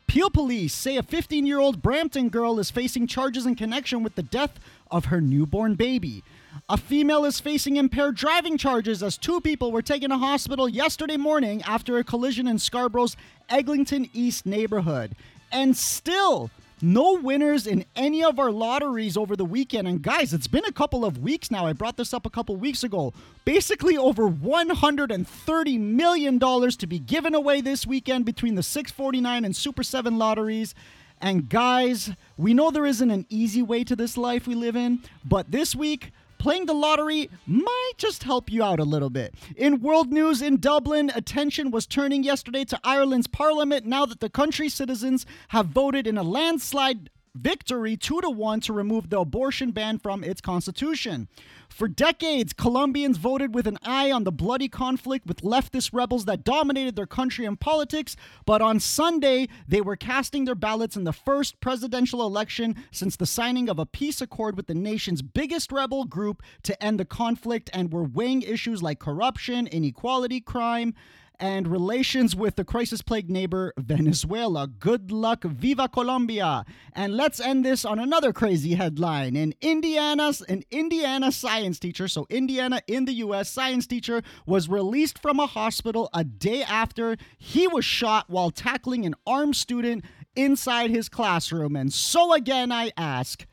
Peel 0.06 0.30
police 0.30 0.74
say 0.74 0.96
a 0.96 1.02
15 1.02 1.46
year 1.46 1.58
old 1.58 1.82
Brampton 1.82 2.28
girl 2.28 2.58
is 2.58 2.70
facing 2.70 3.06
charges 3.06 3.46
in 3.46 3.54
connection 3.54 4.02
with 4.02 4.14
the 4.14 4.22
death 4.22 4.58
of 4.90 5.06
her 5.06 5.20
newborn 5.20 5.74
baby. 5.74 6.22
A 6.68 6.76
female 6.76 7.24
is 7.24 7.40
facing 7.40 7.76
impaired 7.76 8.14
driving 8.14 8.58
charges 8.58 9.02
as 9.02 9.16
two 9.16 9.40
people 9.40 9.72
were 9.72 9.82
taken 9.82 10.10
to 10.10 10.18
hospital 10.18 10.68
yesterday 10.68 11.16
morning 11.16 11.62
after 11.62 11.96
a 11.96 12.04
collision 12.04 12.46
in 12.46 12.58
Scarborough's 12.58 13.16
Eglinton 13.48 14.08
East 14.12 14.44
neighborhood. 14.44 15.16
And 15.50 15.76
still, 15.76 16.50
no 16.82 17.14
winners 17.14 17.66
in 17.66 17.84
any 17.94 18.24
of 18.24 18.38
our 18.38 18.50
lotteries 18.50 19.16
over 19.16 19.36
the 19.36 19.44
weekend. 19.44 19.86
And 19.86 20.02
guys, 20.02 20.34
it's 20.34 20.48
been 20.48 20.64
a 20.64 20.72
couple 20.72 21.04
of 21.04 21.18
weeks 21.18 21.50
now. 21.50 21.66
I 21.66 21.72
brought 21.72 21.96
this 21.96 22.12
up 22.12 22.26
a 22.26 22.30
couple 22.30 22.56
weeks 22.56 22.82
ago. 22.82 23.14
Basically, 23.44 23.96
over 23.96 24.28
$130 24.28 25.80
million 25.80 26.38
to 26.40 26.86
be 26.88 26.98
given 26.98 27.34
away 27.34 27.60
this 27.60 27.86
weekend 27.86 28.24
between 28.24 28.56
the 28.56 28.62
649 28.62 29.44
and 29.44 29.54
Super 29.54 29.82
7 29.82 30.18
lotteries. 30.18 30.74
And 31.20 31.48
guys, 31.48 32.10
we 32.36 32.52
know 32.52 32.72
there 32.72 32.84
isn't 32.84 33.10
an 33.10 33.26
easy 33.28 33.62
way 33.62 33.84
to 33.84 33.94
this 33.94 34.16
life 34.16 34.48
we 34.48 34.56
live 34.56 34.74
in, 34.74 35.00
but 35.24 35.52
this 35.52 35.72
week, 35.72 36.10
playing 36.42 36.66
the 36.66 36.74
lottery 36.74 37.30
might 37.46 37.92
just 37.98 38.24
help 38.24 38.50
you 38.50 38.64
out 38.64 38.80
a 38.80 38.84
little 38.84 39.10
bit. 39.10 39.32
In 39.56 39.80
world 39.80 40.12
news 40.12 40.42
in 40.42 40.58
Dublin, 40.58 41.12
attention 41.14 41.70
was 41.70 41.86
turning 41.86 42.24
yesterday 42.24 42.64
to 42.64 42.80
Ireland's 42.82 43.28
parliament 43.28 43.86
now 43.86 44.06
that 44.06 44.18
the 44.18 44.28
country's 44.28 44.74
citizens 44.74 45.24
have 45.50 45.66
voted 45.66 46.04
in 46.04 46.18
a 46.18 46.24
landslide 46.24 47.10
victory 47.34 47.96
2 47.96 48.20
to 48.20 48.30
1 48.30 48.60
to 48.60 48.72
remove 48.72 49.08
the 49.08 49.20
abortion 49.20 49.70
ban 49.70 49.98
from 49.98 50.22
its 50.22 50.40
constitution. 50.40 51.28
For 51.68 51.88
decades, 51.88 52.52
Colombians 52.52 53.16
voted 53.16 53.54
with 53.54 53.66
an 53.66 53.78
eye 53.82 54.12
on 54.12 54.24
the 54.24 54.32
bloody 54.32 54.68
conflict 54.68 55.26
with 55.26 55.40
leftist 55.40 55.94
rebels 55.94 56.26
that 56.26 56.44
dominated 56.44 56.96
their 56.96 57.06
country 57.06 57.46
and 57.46 57.58
politics, 57.58 58.14
but 58.44 58.60
on 58.60 58.78
Sunday, 58.78 59.48
they 59.66 59.80
were 59.80 59.96
casting 59.96 60.44
their 60.44 60.54
ballots 60.54 60.96
in 60.96 61.04
the 61.04 61.14
first 61.14 61.60
presidential 61.60 62.26
election 62.26 62.76
since 62.90 63.16
the 63.16 63.24
signing 63.24 63.70
of 63.70 63.78
a 63.78 63.86
peace 63.86 64.20
accord 64.20 64.56
with 64.56 64.66
the 64.66 64.74
nation's 64.74 65.22
biggest 65.22 65.72
rebel 65.72 66.04
group 66.04 66.42
to 66.62 66.82
end 66.82 67.00
the 67.00 67.04
conflict 67.06 67.70
and 67.72 67.92
were 67.92 68.04
weighing 68.04 68.42
issues 68.42 68.82
like 68.82 68.98
corruption, 68.98 69.66
inequality, 69.66 70.40
crime, 70.40 70.94
and 71.42 71.66
relations 71.66 72.36
with 72.36 72.54
the 72.54 72.64
crisis 72.64 73.02
plagued 73.02 73.28
neighbor 73.28 73.74
Venezuela. 73.76 74.68
Good 74.68 75.10
luck, 75.10 75.42
Viva 75.42 75.88
Colombia. 75.88 76.64
And 76.92 77.16
let's 77.16 77.40
end 77.40 77.64
this 77.64 77.84
on 77.84 77.98
another 77.98 78.32
crazy 78.32 78.74
headline. 78.74 79.34
In 79.34 79.52
Indiana, 79.60 80.32
an 80.48 80.62
Indiana 80.70 81.32
science 81.32 81.80
teacher, 81.80 82.06
so 82.06 82.28
Indiana 82.30 82.80
in 82.86 83.06
the 83.06 83.14
US, 83.14 83.50
science 83.50 83.88
teacher 83.88 84.22
was 84.46 84.68
released 84.68 85.18
from 85.18 85.40
a 85.40 85.46
hospital 85.46 86.08
a 86.14 86.22
day 86.22 86.62
after 86.62 87.16
he 87.38 87.66
was 87.66 87.84
shot 87.84 88.26
while 88.28 88.52
tackling 88.52 89.04
an 89.04 89.16
armed 89.26 89.56
student 89.56 90.04
inside 90.36 90.90
his 90.90 91.08
classroom. 91.08 91.74
And 91.74 91.92
so 91.92 92.32
again, 92.32 92.70
I 92.70 92.92
ask, 92.96 93.44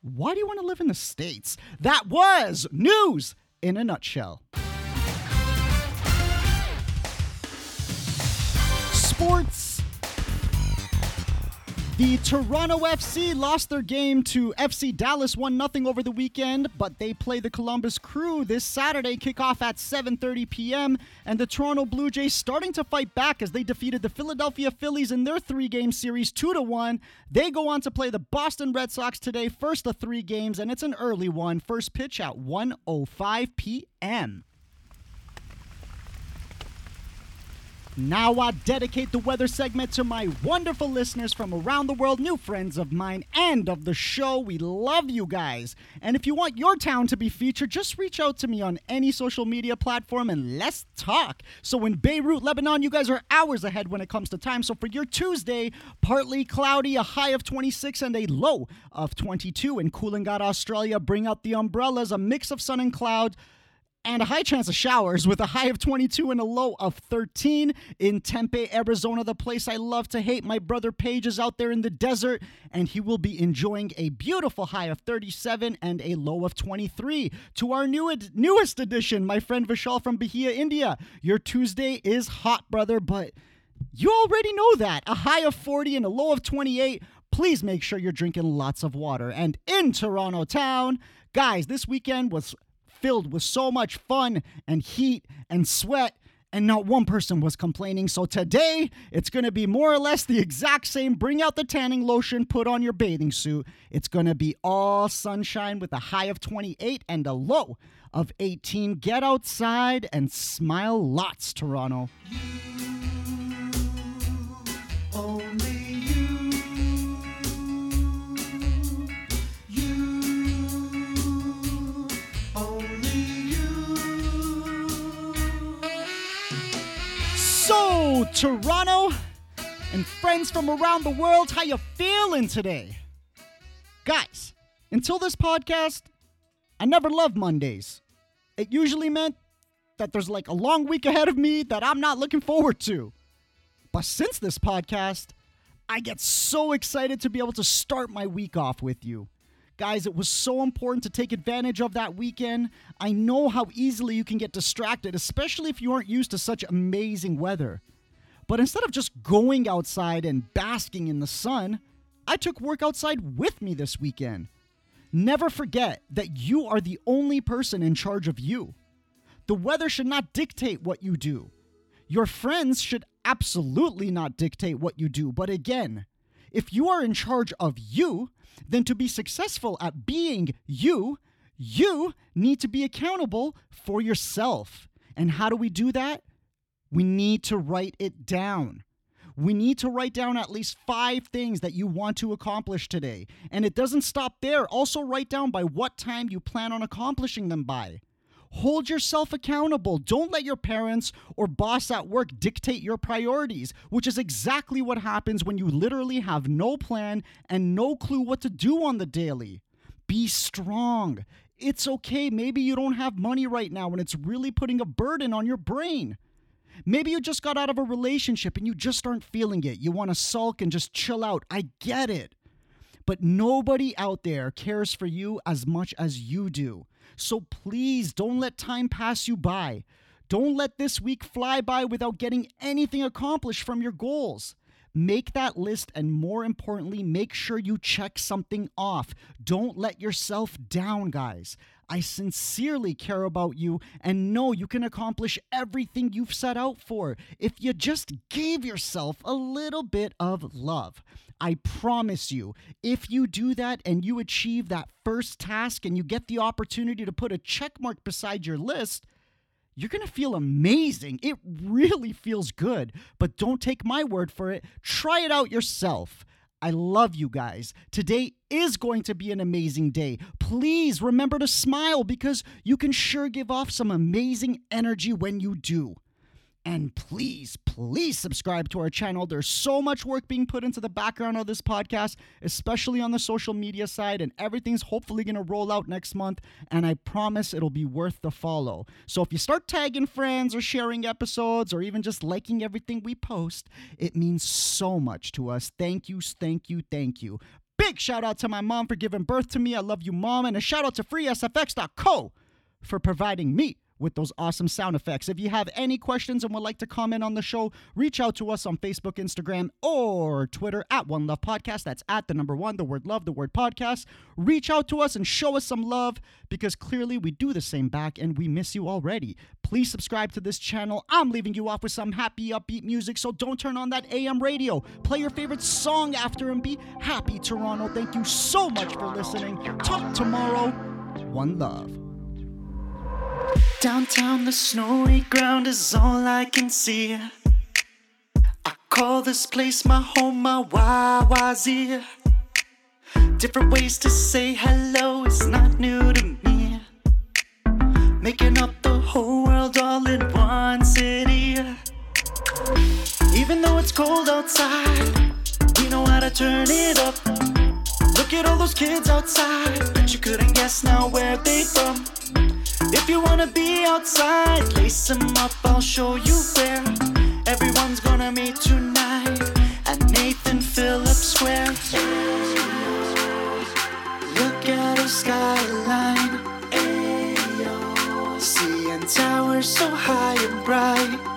why 0.00 0.32
do 0.32 0.40
you 0.40 0.46
want 0.46 0.60
to 0.60 0.66
live 0.66 0.80
in 0.80 0.88
the 0.88 0.94
States? 0.94 1.58
That 1.78 2.06
was 2.06 2.66
news 2.72 3.34
in 3.60 3.76
a 3.76 3.84
nutshell. 3.84 4.40
Sports. 9.14 9.80
The 11.98 12.16
Toronto 12.24 12.78
FC 12.78 13.32
lost 13.36 13.70
their 13.70 13.80
game 13.80 14.24
to 14.24 14.52
FC 14.58 14.94
Dallas 14.94 15.36
1 15.36 15.56
0 15.56 15.88
over 15.88 16.02
the 16.02 16.10
weekend, 16.10 16.66
but 16.76 16.98
they 16.98 17.14
play 17.14 17.38
the 17.38 17.48
Columbus 17.48 17.96
Crew 17.96 18.44
this 18.44 18.64
Saturday, 18.64 19.16
kickoff 19.16 19.62
at 19.62 19.76
7:30 19.76 20.50
p.m. 20.50 20.98
And 21.24 21.38
the 21.38 21.46
Toronto 21.46 21.84
Blue 21.84 22.10
Jays 22.10 22.34
starting 22.34 22.72
to 22.72 22.82
fight 22.82 23.14
back 23.14 23.40
as 23.40 23.52
they 23.52 23.62
defeated 23.62 24.02
the 24.02 24.08
Philadelphia 24.08 24.72
Phillies 24.72 25.12
in 25.12 25.22
their 25.22 25.38
three-game 25.38 25.92
series 25.92 26.32
2 26.32 26.52
to 26.54 26.62
1. 26.62 27.00
They 27.30 27.52
go 27.52 27.68
on 27.68 27.82
to 27.82 27.92
play 27.92 28.10
the 28.10 28.18
Boston 28.18 28.72
Red 28.72 28.90
Sox 28.90 29.20
today, 29.20 29.48
first 29.48 29.86
of 29.86 29.96
three 29.96 30.22
games, 30.22 30.58
and 30.58 30.72
it's 30.72 30.82
an 30.82 30.94
early 30.94 31.28
one. 31.28 31.60
First 31.60 31.92
pitch 31.92 32.18
at 32.18 32.32
1:05 32.32 33.50
p.m. 33.54 34.42
Now 37.96 38.40
I 38.40 38.50
dedicate 38.50 39.12
the 39.12 39.20
weather 39.20 39.46
segment 39.46 39.92
to 39.92 40.02
my 40.02 40.28
wonderful 40.42 40.90
listeners 40.90 41.32
from 41.32 41.54
around 41.54 41.86
the 41.86 41.94
world, 41.94 42.18
new 42.18 42.36
friends 42.36 42.76
of 42.76 42.90
mine 42.90 43.22
and 43.32 43.68
of 43.68 43.84
the 43.84 43.94
show. 43.94 44.40
We 44.40 44.58
love 44.58 45.10
you 45.10 45.26
guys. 45.26 45.76
And 46.02 46.16
if 46.16 46.26
you 46.26 46.34
want 46.34 46.58
your 46.58 46.74
town 46.74 47.06
to 47.06 47.16
be 47.16 47.28
featured, 47.28 47.70
just 47.70 47.96
reach 47.96 48.18
out 48.18 48.36
to 48.38 48.48
me 48.48 48.60
on 48.60 48.80
any 48.88 49.12
social 49.12 49.44
media 49.44 49.76
platform 49.76 50.28
and 50.28 50.58
let's 50.58 50.86
talk. 50.96 51.44
So 51.62 51.86
in 51.86 51.94
Beirut, 51.94 52.42
Lebanon, 52.42 52.82
you 52.82 52.90
guys 52.90 53.08
are 53.08 53.22
hours 53.30 53.62
ahead 53.62 53.86
when 53.86 54.00
it 54.00 54.08
comes 54.08 54.28
to 54.30 54.38
time. 54.38 54.64
So 54.64 54.74
for 54.74 54.88
your 54.88 55.04
Tuesday, 55.04 55.70
partly 56.02 56.44
cloudy, 56.44 56.96
a 56.96 57.04
high 57.04 57.30
of 57.30 57.44
26 57.44 58.02
and 58.02 58.16
a 58.16 58.26
low 58.26 58.66
of 58.90 59.14
22. 59.14 59.78
In 59.78 59.92
Coolangatta, 59.92 60.40
Australia, 60.40 60.98
bring 60.98 61.28
out 61.28 61.44
the 61.44 61.54
umbrellas, 61.54 62.10
a 62.10 62.18
mix 62.18 62.50
of 62.50 62.60
sun 62.60 62.80
and 62.80 62.92
cloud 62.92 63.36
and 64.04 64.22
a 64.22 64.26
high 64.26 64.42
chance 64.42 64.68
of 64.68 64.74
showers 64.74 65.26
with 65.26 65.40
a 65.40 65.46
high 65.46 65.66
of 65.66 65.78
22 65.78 66.30
and 66.30 66.40
a 66.40 66.44
low 66.44 66.74
of 66.78 66.96
13 66.96 67.72
in 67.98 68.20
Tempe, 68.20 68.72
Arizona, 68.72 69.24
the 69.24 69.34
place 69.34 69.66
I 69.66 69.76
love 69.76 70.08
to 70.08 70.20
hate. 70.20 70.44
My 70.44 70.58
brother 70.58 70.92
Paige 70.92 71.26
is 71.26 71.40
out 71.40 71.58
there 71.58 71.70
in 71.70 71.82
the 71.82 71.90
desert 71.90 72.42
and 72.70 72.88
he 72.88 73.00
will 73.00 73.18
be 73.18 73.40
enjoying 73.40 73.92
a 73.96 74.10
beautiful 74.10 74.66
high 74.66 74.86
of 74.86 75.00
37 75.00 75.78
and 75.80 76.00
a 76.02 76.14
low 76.16 76.44
of 76.44 76.54
23. 76.54 77.32
To 77.54 77.72
our 77.72 77.86
new 77.86 78.10
ed- 78.10 78.30
newest 78.34 78.78
addition, 78.78 79.24
my 79.24 79.40
friend 79.40 79.66
Vishal 79.66 80.02
from 80.02 80.16
Bahia, 80.16 80.50
India. 80.50 80.98
Your 81.22 81.38
Tuesday 81.38 82.00
is 82.04 82.28
hot, 82.28 82.70
brother, 82.70 83.00
but 83.00 83.30
you 83.92 84.10
already 84.10 84.52
know 84.52 84.74
that. 84.76 85.04
A 85.06 85.14
high 85.14 85.40
of 85.44 85.54
40 85.54 85.96
and 85.96 86.04
a 86.04 86.08
low 86.08 86.32
of 86.32 86.42
28. 86.42 87.02
Please 87.30 87.62
make 87.62 87.82
sure 87.82 87.98
you're 87.98 88.12
drinking 88.12 88.44
lots 88.44 88.82
of 88.82 88.94
water. 88.94 89.30
And 89.30 89.56
in 89.66 89.92
Toronto 89.92 90.44
town, 90.44 90.98
guys, 91.32 91.66
this 91.66 91.88
weekend 91.88 92.30
was 92.30 92.54
filled 93.04 93.34
with 93.34 93.42
so 93.42 93.70
much 93.70 93.98
fun 93.98 94.42
and 94.66 94.80
heat 94.80 95.26
and 95.50 95.68
sweat 95.68 96.16
and 96.54 96.66
not 96.66 96.86
one 96.86 97.04
person 97.04 97.38
was 97.38 97.54
complaining. 97.54 98.08
So 98.08 98.24
today, 98.24 98.90
it's 99.12 99.28
going 99.28 99.44
to 99.44 99.52
be 99.52 99.66
more 99.66 99.92
or 99.92 99.98
less 99.98 100.24
the 100.24 100.38
exact 100.38 100.86
same. 100.86 101.12
Bring 101.12 101.42
out 101.42 101.54
the 101.54 101.64
tanning 101.64 102.00
lotion, 102.00 102.46
put 102.46 102.66
on 102.66 102.80
your 102.80 102.94
bathing 102.94 103.30
suit. 103.30 103.66
It's 103.90 104.08
going 104.08 104.24
to 104.24 104.34
be 104.34 104.56
all 104.64 105.10
sunshine 105.10 105.80
with 105.80 105.92
a 105.92 105.98
high 105.98 106.26
of 106.26 106.40
28 106.40 107.04
and 107.06 107.26
a 107.26 107.34
low 107.34 107.76
of 108.14 108.32
18. 108.40 108.94
Get 108.94 109.22
outside 109.22 110.08
and 110.10 110.32
smile 110.32 111.06
lots, 111.06 111.52
Toronto. 111.52 112.08
Toronto 128.22 129.10
and 129.92 130.06
friends 130.06 130.48
from 130.48 130.70
around 130.70 131.02
the 131.02 131.10
world, 131.10 131.50
how 131.50 131.62
you 131.62 131.76
feeling 131.96 132.46
today? 132.46 132.96
Guys, 134.04 134.54
until 134.92 135.18
this 135.18 135.34
podcast, 135.34 136.02
I 136.78 136.84
never 136.84 137.10
loved 137.10 137.36
Mondays. 137.36 138.02
It 138.56 138.72
usually 138.72 139.10
meant 139.10 139.34
that 139.98 140.12
there's 140.12 140.30
like 140.30 140.46
a 140.46 140.52
long 140.52 140.86
week 140.86 141.06
ahead 141.06 141.26
of 141.26 141.36
me 141.36 141.64
that 141.64 141.84
I'm 141.84 141.98
not 141.98 142.18
looking 142.18 142.40
forward 142.40 142.78
to. 142.80 143.12
But 143.90 144.04
since 144.04 144.38
this 144.38 144.58
podcast, 144.58 145.30
I 145.88 145.98
get 145.98 146.20
so 146.20 146.70
excited 146.70 147.20
to 147.22 147.30
be 147.30 147.40
able 147.40 147.52
to 147.54 147.64
start 147.64 148.10
my 148.10 148.28
week 148.28 148.56
off 148.56 148.80
with 148.80 149.04
you. 149.04 149.26
Guys, 149.76 150.06
it 150.06 150.14
was 150.14 150.28
so 150.28 150.62
important 150.62 151.02
to 151.02 151.10
take 151.10 151.32
advantage 151.32 151.80
of 151.80 151.94
that 151.94 152.14
weekend. 152.14 152.70
I 153.00 153.10
know 153.10 153.48
how 153.48 153.66
easily 153.74 154.14
you 154.14 154.22
can 154.22 154.38
get 154.38 154.52
distracted, 154.52 155.16
especially 155.16 155.68
if 155.68 155.82
you 155.82 155.92
aren't 155.92 156.08
used 156.08 156.30
to 156.30 156.38
such 156.38 156.62
amazing 156.68 157.38
weather. 157.40 157.82
But 158.46 158.60
instead 158.60 158.84
of 158.84 158.90
just 158.90 159.22
going 159.22 159.68
outside 159.68 160.24
and 160.24 160.52
basking 160.54 161.08
in 161.08 161.20
the 161.20 161.26
sun, 161.26 161.80
I 162.26 162.36
took 162.36 162.60
work 162.60 162.82
outside 162.82 163.38
with 163.38 163.62
me 163.62 163.74
this 163.74 164.00
weekend. 164.00 164.48
Never 165.12 165.48
forget 165.48 166.02
that 166.10 166.36
you 166.36 166.66
are 166.66 166.80
the 166.80 166.98
only 167.06 167.40
person 167.40 167.82
in 167.82 167.94
charge 167.94 168.28
of 168.28 168.40
you. 168.40 168.74
The 169.46 169.54
weather 169.54 169.88
should 169.88 170.06
not 170.06 170.32
dictate 170.32 170.82
what 170.82 171.02
you 171.02 171.16
do. 171.16 171.50
Your 172.08 172.26
friends 172.26 172.82
should 172.82 173.04
absolutely 173.24 174.10
not 174.10 174.36
dictate 174.36 174.80
what 174.80 174.98
you 174.98 175.08
do. 175.08 175.32
But 175.32 175.50
again, 175.50 176.06
if 176.50 176.72
you 176.72 176.88
are 176.88 177.02
in 177.02 177.14
charge 177.14 177.52
of 177.58 177.78
you, 177.78 178.30
then 178.68 178.84
to 178.84 178.94
be 178.94 179.08
successful 179.08 179.76
at 179.80 180.06
being 180.06 180.54
you, 180.66 181.18
you 181.56 182.14
need 182.34 182.60
to 182.60 182.68
be 182.68 182.84
accountable 182.84 183.56
for 183.70 184.00
yourself. 184.00 184.88
And 185.16 185.32
how 185.32 185.48
do 185.48 185.56
we 185.56 185.68
do 185.68 185.92
that? 185.92 186.22
We 186.94 187.02
need 187.02 187.42
to 187.44 187.58
write 187.58 187.96
it 187.98 188.24
down. 188.24 188.84
We 189.36 189.52
need 189.52 189.78
to 189.78 189.88
write 189.88 190.14
down 190.14 190.36
at 190.36 190.52
least 190.52 190.76
five 190.86 191.26
things 191.26 191.58
that 191.58 191.74
you 191.74 191.88
want 191.88 192.16
to 192.18 192.32
accomplish 192.32 192.88
today. 192.88 193.26
And 193.50 193.64
it 193.64 193.74
doesn't 193.74 194.02
stop 194.02 194.36
there. 194.40 194.68
Also, 194.68 195.02
write 195.02 195.28
down 195.28 195.50
by 195.50 195.64
what 195.64 195.98
time 195.98 196.28
you 196.30 196.38
plan 196.38 196.72
on 196.72 196.82
accomplishing 196.82 197.48
them 197.48 197.64
by. 197.64 197.98
Hold 198.50 198.88
yourself 198.88 199.32
accountable. 199.32 199.98
Don't 199.98 200.30
let 200.30 200.44
your 200.44 200.54
parents 200.54 201.10
or 201.36 201.48
boss 201.48 201.90
at 201.90 202.06
work 202.06 202.28
dictate 202.38 202.80
your 202.80 202.96
priorities, 202.96 203.74
which 203.90 204.06
is 204.06 204.16
exactly 204.16 204.80
what 204.80 204.98
happens 204.98 205.42
when 205.42 205.58
you 205.58 205.66
literally 205.66 206.20
have 206.20 206.46
no 206.46 206.76
plan 206.76 207.24
and 207.50 207.74
no 207.74 207.96
clue 207.96 208.20
what 208.20 208.40
to 208.42 208.48
do 208.50 208.84
on 208.84 208.98
the 208.98 209.06
daily. 209.06 209.60
Be 210.06 210.28
strong. 210.28 211.24
It's 211.58 211.88
okay. 211.88 212.30
Maybe 212.30 212.60
you 212.60 212.76
don't 212.76 212.92
have 212.92 213.18
money 213.18 213.48
right 213.48 213.72
now 213.72 213.90
and 213.90 214.00
it's 214.00 214.14
really 214.14 214.52
putting 214.52 214.80
a 214.80 214.84
burden 214.84 215.32
on 215.32 215.44
your 215.44 215.56
brain. 215.56 216.16
Maybe 216.84 217.10
you 217.10 217.20
just 217.20 217.42
got 217.42 217.56
out 217.56 217.70
of 217.70 217.78
a 217.78 217.82
relationship 217.82 218.56
and 218.56 218.66
you 218.66 218.74
just 218.74 219.06
aren't 219.06 219.24
feeling 219.24 219.64
it. 219.64 219.80
You 219.80 219.92
want 219.92 220.10
to 220.10 220.14
sulk 220.14 220.60
and 220.60 220.72
just 220.72 220.92
chill 220.92 221.24
out. 221.24 221.44
I 221.50 221.68
get 221.80 222.10
it. 222.10 222.34
But 223.06 223.22
nobody 223.22 223.96
out 223.98 224.22
there 224.22 224.50
cares 224.50 224.94
for 224.94 225.06
you 225.06 225.40
as 225.46 225.66
much 225.66 225.94
as 225.98 226.20
you 226.20 226.50
do. 226.50 226.86
So 227.16 227.40
please 227.40 228.12
don't 228.12 228.40
let 228.40 228.56
time 228.56 228.88
pass 228.88 229.28
you 229.28 229.36
by. 229.36 229.84
Don't 230.28 230.56
let 230.56 230.78
this 230.78 231.00
week 231.00 231.22
fly 231.22 231.60
by 231.60 231.84
without 231.84 232.18
getting 232.18 232.48
anything 232.60 233.02
accomplished 233.02 233.62
from 233.62 233.82
your 233.82 233.92
goals. 233.92 234.54
Make 234.94 235.32
that 235.32 235.56
list 235.56 235.90
and 235.94 236.12
more 236.12 236.44
importantly, 236.44 237.02
make 237.02 237.34
sure 237.34 237.58
you 237.58 237.78
check 237.78 238.16
something 238.16 238.68
off. 238.78 239.12
Don't 239.42 239.76
let 239.76 240.00
yourself 240.00 240.56
down, 240.68 241.10
guys. 241.10 241.56
I 241.88 242.00
sincerely 242.00 242.94
care 242.94 243.24
about 243.24 243.58
you 243.58 243.80
and 244.00 244.32
know 244.32 244.52
you 244.52 244.66
can 244.66 244.84
accomplish 244.84 245.38
everything 245.52 246.12
you've 246.12 246.32
set 246.32 246.56
out 246.56 246.80
for 246.80 247.16
if 247.38 247.54
you 247.58 247.72
just 247.72 248.12
gave 248.30 248.64
yourself 248.64 249.16
a 249.24 249.34
little 249.34 249.82
bit 249.82 250.14
of 250.20 250.54
love. 250.54 251.02
I 251.40 251.56
promise 251.56 252.30
you, 252.30 252.54
if 252.82 253.10
you 253.10 253.26
do 253.26 253.54
that 253.56 253.80
and 253.84 254.04
you 254.04 254.18
achieve 254.18 254.68
that 254.68 254.88
first 255.04 255.40
task 255.40 255.84
and 255.84 255.96
you 255.96 256.04
get 256.04 256.28
the 256.28 256.38
opportunity 256.38 257.04
to 257.04 257.12
put 257.12 257.32
a 257.32 257.38
check 257.38 257.72
mark 257.80 258.04
beside 258.04 258.46
your 258.46 258.58
list, 258.58 259.04
you're 259.76 259.88
going 259.88 260.06
to 260.06 260.12
feel 260.12 260.34
amazing. 260.34 261.20
It 261.22 261.36
really 261.44 262.12
feels 262.12 262.52
good. 262.52 262.92
But 263.18 263.36
don't 263.36 263.60
take 263.60 263.84
my 263.84 264.04
word 264.04 264.30
for 264.30 264.50
it. 264.52 264.64
Try 264.82 265.20
it 265.20 265.30
out 265.30 265.50
yourself. 265.50 266.24
I 266.62 266.70
love 266.70 267.14
you 267.14 267.28
guys. 267.28 267.74
Today 267.90 268.32
is 268.48 268.78
going 268.78 269.02
to 269.02 269.14
be 269.14 269.30
an 269.30 269.40
amazing 269.40 269.90
day. 269.90 270.18
Please 270.38 271.02
remember 271.02 271.38
to 271.38 271.46
smile 271.46 272.04
because 272.04 272.42
you 272.62 272.76
can 272.76 272.90
sure 272.90 273.28
give 273.28 273.50
off 273.50 273.70
some 273.70 273.90
amazing 273.90 274.62
energy 274.70 275.12
when 275.12 275.40
you 275.40 275.56
do. 275.56 275.96
And 276.66 276.94
please, 276.94 277.58
please 277.66 278.18
subscribe 278.18 278.70
to 278.70 278.80
our 278.80 278.88
channel. 278.88 279.26
There's 279.26 279.46
so 279.46 279.82
much 279.82 280.06
work 280.06 280.26
being 280.26 280.46
put 280.46 280.64
into 280.64 280.80
the 280.80 280.88
background 280.88 281.36
of 281.36 281.46
this 281.46 281.60
podcast, 281.60 282.16
especially 282.40 283.02
on 283.02 283.10
the 283.10 283.18
social 283.18 283.52
media 283.52 283.86
side, 283.86 284.22
and 284.22 284.32
everything's 284.38 284.82
hopefully 284.82 285.24
going 285.24 285.34
to 285.34 285.42
roll 285.42 285.70
out 285.70 285.88
next 285.88 286.14
month. 286.14 286.40
And 286.70 286.86
I 286.86 286.94
promise 286.94 287.52
it'll 287.52 287.68
be 287.68 287.84
worth 287.84 288.20
the 288.22 288.30
follow. 288.30 288.86
So 289.06 289.22
if 289.22 289.30
you 289.30 289.38
start 289.38 289.68
tagging 289.68 290.06
friends 290.06 290.54
or 290.54 290.62
sharing 290.62 291.04
episodes 291.04 291.74
or 291.74 291.82
even 291.82 292.00
just 292.00 292.24
liking 292.24 292.62
everything 292.62 293.02
we 293.04 293.14
post, 293.14 293.68
it 293.98 294.16
means 294.16 294.42
so 294.42 294.98
much 294.98 295.32
to 295.32 295.50
us. 295.50 295.70
Thank 295.78 296.08
you, 296.08 296.20
thank 296.22 296.70
you, 296.70 296.82
thank 296.90 297.22
you. 297.22 297.38
Big 297.76 297.98
shout 297.98 298.24
out 298.24 298.38
to 298.38 298.48
my 298.48 298.62
mom 298.62 298.86
for 298.86 298.96
giving 298.96 299.24
birth 299.24 299.48
to 299.50 299.58
me. 299.58 299.74
I 299.74 299.80
love 299.80 300.02
you, 300.02 300.12
mom. 300.12 300.46
And 300.46 300.56
a 300.56 300.60
shout 300.60 300.86
out 300.86 300.94
to 300.94 301.04
freesfx.co 301.04 302.32
for 302.82 302.98
providing 302.98 303.54
me 303.54 303.76
with 303.98 304.14
those 304.14 304.32
awesome 304.38 304.68
sound 304.68 304.96
effects. 304.96 305.28
If 305.28 305.38
you 305.38 305.50
have 305.50 305.68
any 305.74 305.98
questions 305.98 306.44
and 306.44 306.54
would 306.54 306.62
like 306.62 306.78
to 306.78 306.86
comment 306.86 307.22
on 307.22 307.34
the 307.34 307.42
show, 307.42 307.72
reach 307.94 308.20
out 308.20 308.34
to 308.36 308.50
us 308.50 308.66
on 308.66 308.76
Facebook, 308.78 309.14
Instagram, 309.14 309.70
or 309.82 310.46
Twitter 310.46 310.84
at 310.90 311.06
One 311.06 311.26
Love 311.26 311.40
Podcast. 311.40 311.84
That's 311.84 312.02
at 312.08 312.28
the 312.28 312.34
number 312.34 312.56
one, 312.56 312.76
the 312.76 312.84
word 312.84 313.06
love, 313.06 313.24
the 313.24 313.32
word 313.32 313.52
podcast. 313.52 314.06
Reach 314.36 314.70
out 314.70 314.88
to 314.88 315.00
us 315.00 315.16
and 315.16 315.26
show 315.26 315.56
us 315.56 315.64
some 315.64 315.82
love 315.82 316.18
because 316.48 316.76
clearly 316.76 317.18
we 317.18 317.30
do 317.30 317.52
the 317.52 317.60
same 317.60 317.88
back 317.88 318.18
and 318.18 318.36
we 318.36 318.48
miss 318.48 318.74
you 318.74 318.88
already. 318.88 319.36
Please 319.62 319.90
subscribe 319.90 320.32
to 320.32 320.40
this 320.40 320.58
channel. 320.58 321.04
I'm 321.08 321.30
leaving 321.30 321.54
you 321.54 321.68
off 321.68 321.82
with 321.82 321.92
some 321.92 322.12
happy, 322.12 322.50
upbeat 322.50 322.84
music, 322.84 323.18
so 323.18 323.32
don't 323.32 323.58
turn 323.58 323.76
on 323.76 323.90
that 323.90 324.12
AM 324.12 324.42
radio. 324.42 324.80
Play 325.02 325.18
your 325.18 325.30
favorite 325.30 325.62
song 325.62 326.14
after 326.14 326.50
and 326.50 326.62
be 326.62 326.78
happy, 327.00 327.38
Toronto. 327.38 327.88
Thank 327.88 328.14
you 328.14 328.24
so 328.24 328.68
much 328.70 328.92
for 328.94 329.06
listening. 329.06 329.56
Talk 329.78 330.14
tomorrow. 330.14 330.70
One 331.30 331.58
love. 331.58 332.03
Downtown, 333.80 334.44
the 334.44 334.52
snowy 334.52 335.20
ground 335.30 335.66
is 335.66 335.94
all 335.94 336.26
I 336.26 336.44
can 336.46 336.70
see. 336.70 337.18
I 338.64 338.72
call 338.88 339.22
this 339.22 339.46
place 339.46 339.84
my 339.84 340.00
home, 340.00 340.40
my 340.42 340.62
YYZ. 340.62 342.02
Different 343.36 343.72
ways 343.72 343.98
to 343.98 344.08
say 344.08 344.54
hello 344.54 345.24
is 345.26 345.46
not 345.46 345.78
new 345.78 346.12
to 346.12 346.36
me. 346.44 346.80
Making 348.20 348.58
up 348.58 348.70
the 348.82 348.98
whole 349.00 349.44
world 349.44 349.76
all 349.76 350.06
in 350.08 350.20
one 350.32 350.84
city. 350.84 351.58
Even 353.34 353.60
though 353.60 353.78
it's 353.78 353.92
cold 353.92 354.28
outside, 354.28 355.32
we 355.78 355.88
know 355.88 356.06
how 356.06 356.20
to 356.20 356.30
turn 356.30 356.66
it 356.70 356.98
up. 356.98 357.14
Look 358.16 358.32
at 358.32 358.46
all 358.46 358.56
those 358.56 358.74
kids 358.74 359.10
outside, 359.10 359.92
but 359.92 360.12
you 360.14 360.20
couldn't 360.20 360.54
guess 360.54 360.82
now 360.82 361.08
where 361.08 361.36
they 361.36 361.64
from. 361.64 362.06
If 362.96 363.08
you 363.08 363.20
wanna 363.20 363.48
be 363.48 363.84
outside, 363.84 364.72
lace 364.74 365.08
them 365.08 365.26
up, 365.38 365.50
I'll 365.64 365.80
show 365.80 366.14
you 366.14 366.36
where. 366.54 366.84
Everyone's 367.46 367.98
gonna 367.98 368.30
meet 368.30 368.56
tonight 368.56 369.40
at 369.84 369.98
Nathan 370.10 370.60
Phillips 370.60 371.26
Square. 371.34 371.74
Look 374.38 374.68
at 374.68 374.96
the 374.96 375.08
skyline. 375.08 376.38
Seeing 378.38 379.00
towers 379.00 379.68
so 379.68 379.88
high 379.90 380.36
and 380.46 380.64
bright, 380.64 381.33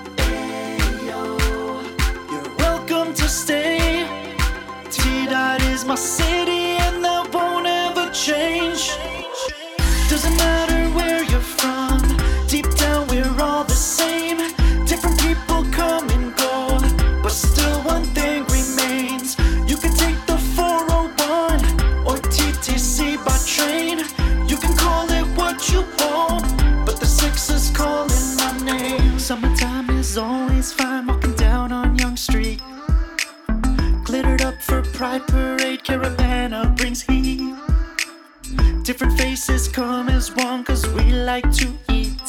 Different 38.88 39.18
faces 39.18 39.68
come 39.68 40.08
as 40.08 40.34
one 40.34 40.64
cause 40.64 40.88
we 40.92 41.12
like 41.12 41.52
to 41.58 41.68
eat. 41.92 42.26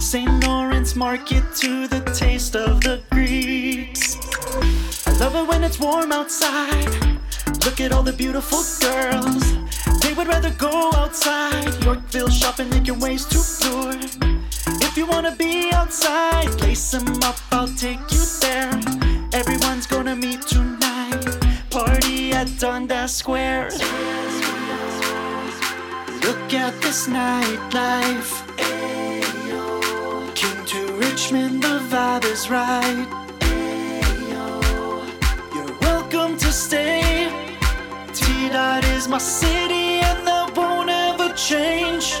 St. 0.00 0.44
Lawrence 0.44 0.96
Market 0.96 1.44
to 1.58 1.86
the 1.86 2.00
taste 2.18 2.56
of 2.56 2.80
the 2.80 3.00
Greeks. 3.12 4.16
I 5.06 5.12
love 5.20 5.36
it 5.36 5.46
when 5.46 5.62
it's 5.62 5.78
warm 5.78 6.10
outside. 6.10 6.84
Look 7.64 7.80
at 7.80 7.92
all 7.92 8.02
the 8.02 8.12
beautiful 8.12 8.64
girls. 8.80 9.44
They 10.00 10.14
would 10.14 10.26
rather 10.26 10.50
go 10.50 10.90
outside. 10.94 11.80
Yorkville 11.84 12.30
shopping, 12.30 12.68
making 12.70 12.98
ways 12.98 13.24
to 13.26 13.38
lure. 13.68 14.00
If 14.82 14.96
you 14.96 15.06
wanna 15.06 15.36
be 15.36 15.70
outside, 15.72 16.60
lace 16.60 16.90
them 16.90 17.06
up, 17.22 17.36
I'll 17.52 17.68
take 17.68 18.00
you 18.10 18.24
there. 18.40 18.72
Everyone's 19.32 19.86
gonna 19.86 20.16
meet 20.16 20.42
tonight. 20.42 21.24
Party 21.70 22.32
at 22.32 22.48
Dundas 22.58 23.14
Square. 23.14 23.70
Look 26.22 26.54
at 26.54 26.80
this 26.82 27.06
nightlife. 27.06 28.32
Ayo. 28.56 30.34
King 30.34 30.64
to 30.66 30.92
Richmond, 30.94 31.62
the 31.62 31.78
vibe 31.90 32.24
is 32.24 32.50
right. 32.50 33.06
Ayo. 33.40 34.60
You're 35.54 35.74
welcome 35.80 36.36
to 36.36 36.52
stay. 36.52 37.28
T 38.12 38.48
Dot 38.48 38.84
is 38.96 39.08
my 39.08 39.18
city, 39.18 40.00
and 40.08 40.26
that 40.26 40.56
won't 40.56 40.90
ever 40.90 41.32
change. 41.34 42.20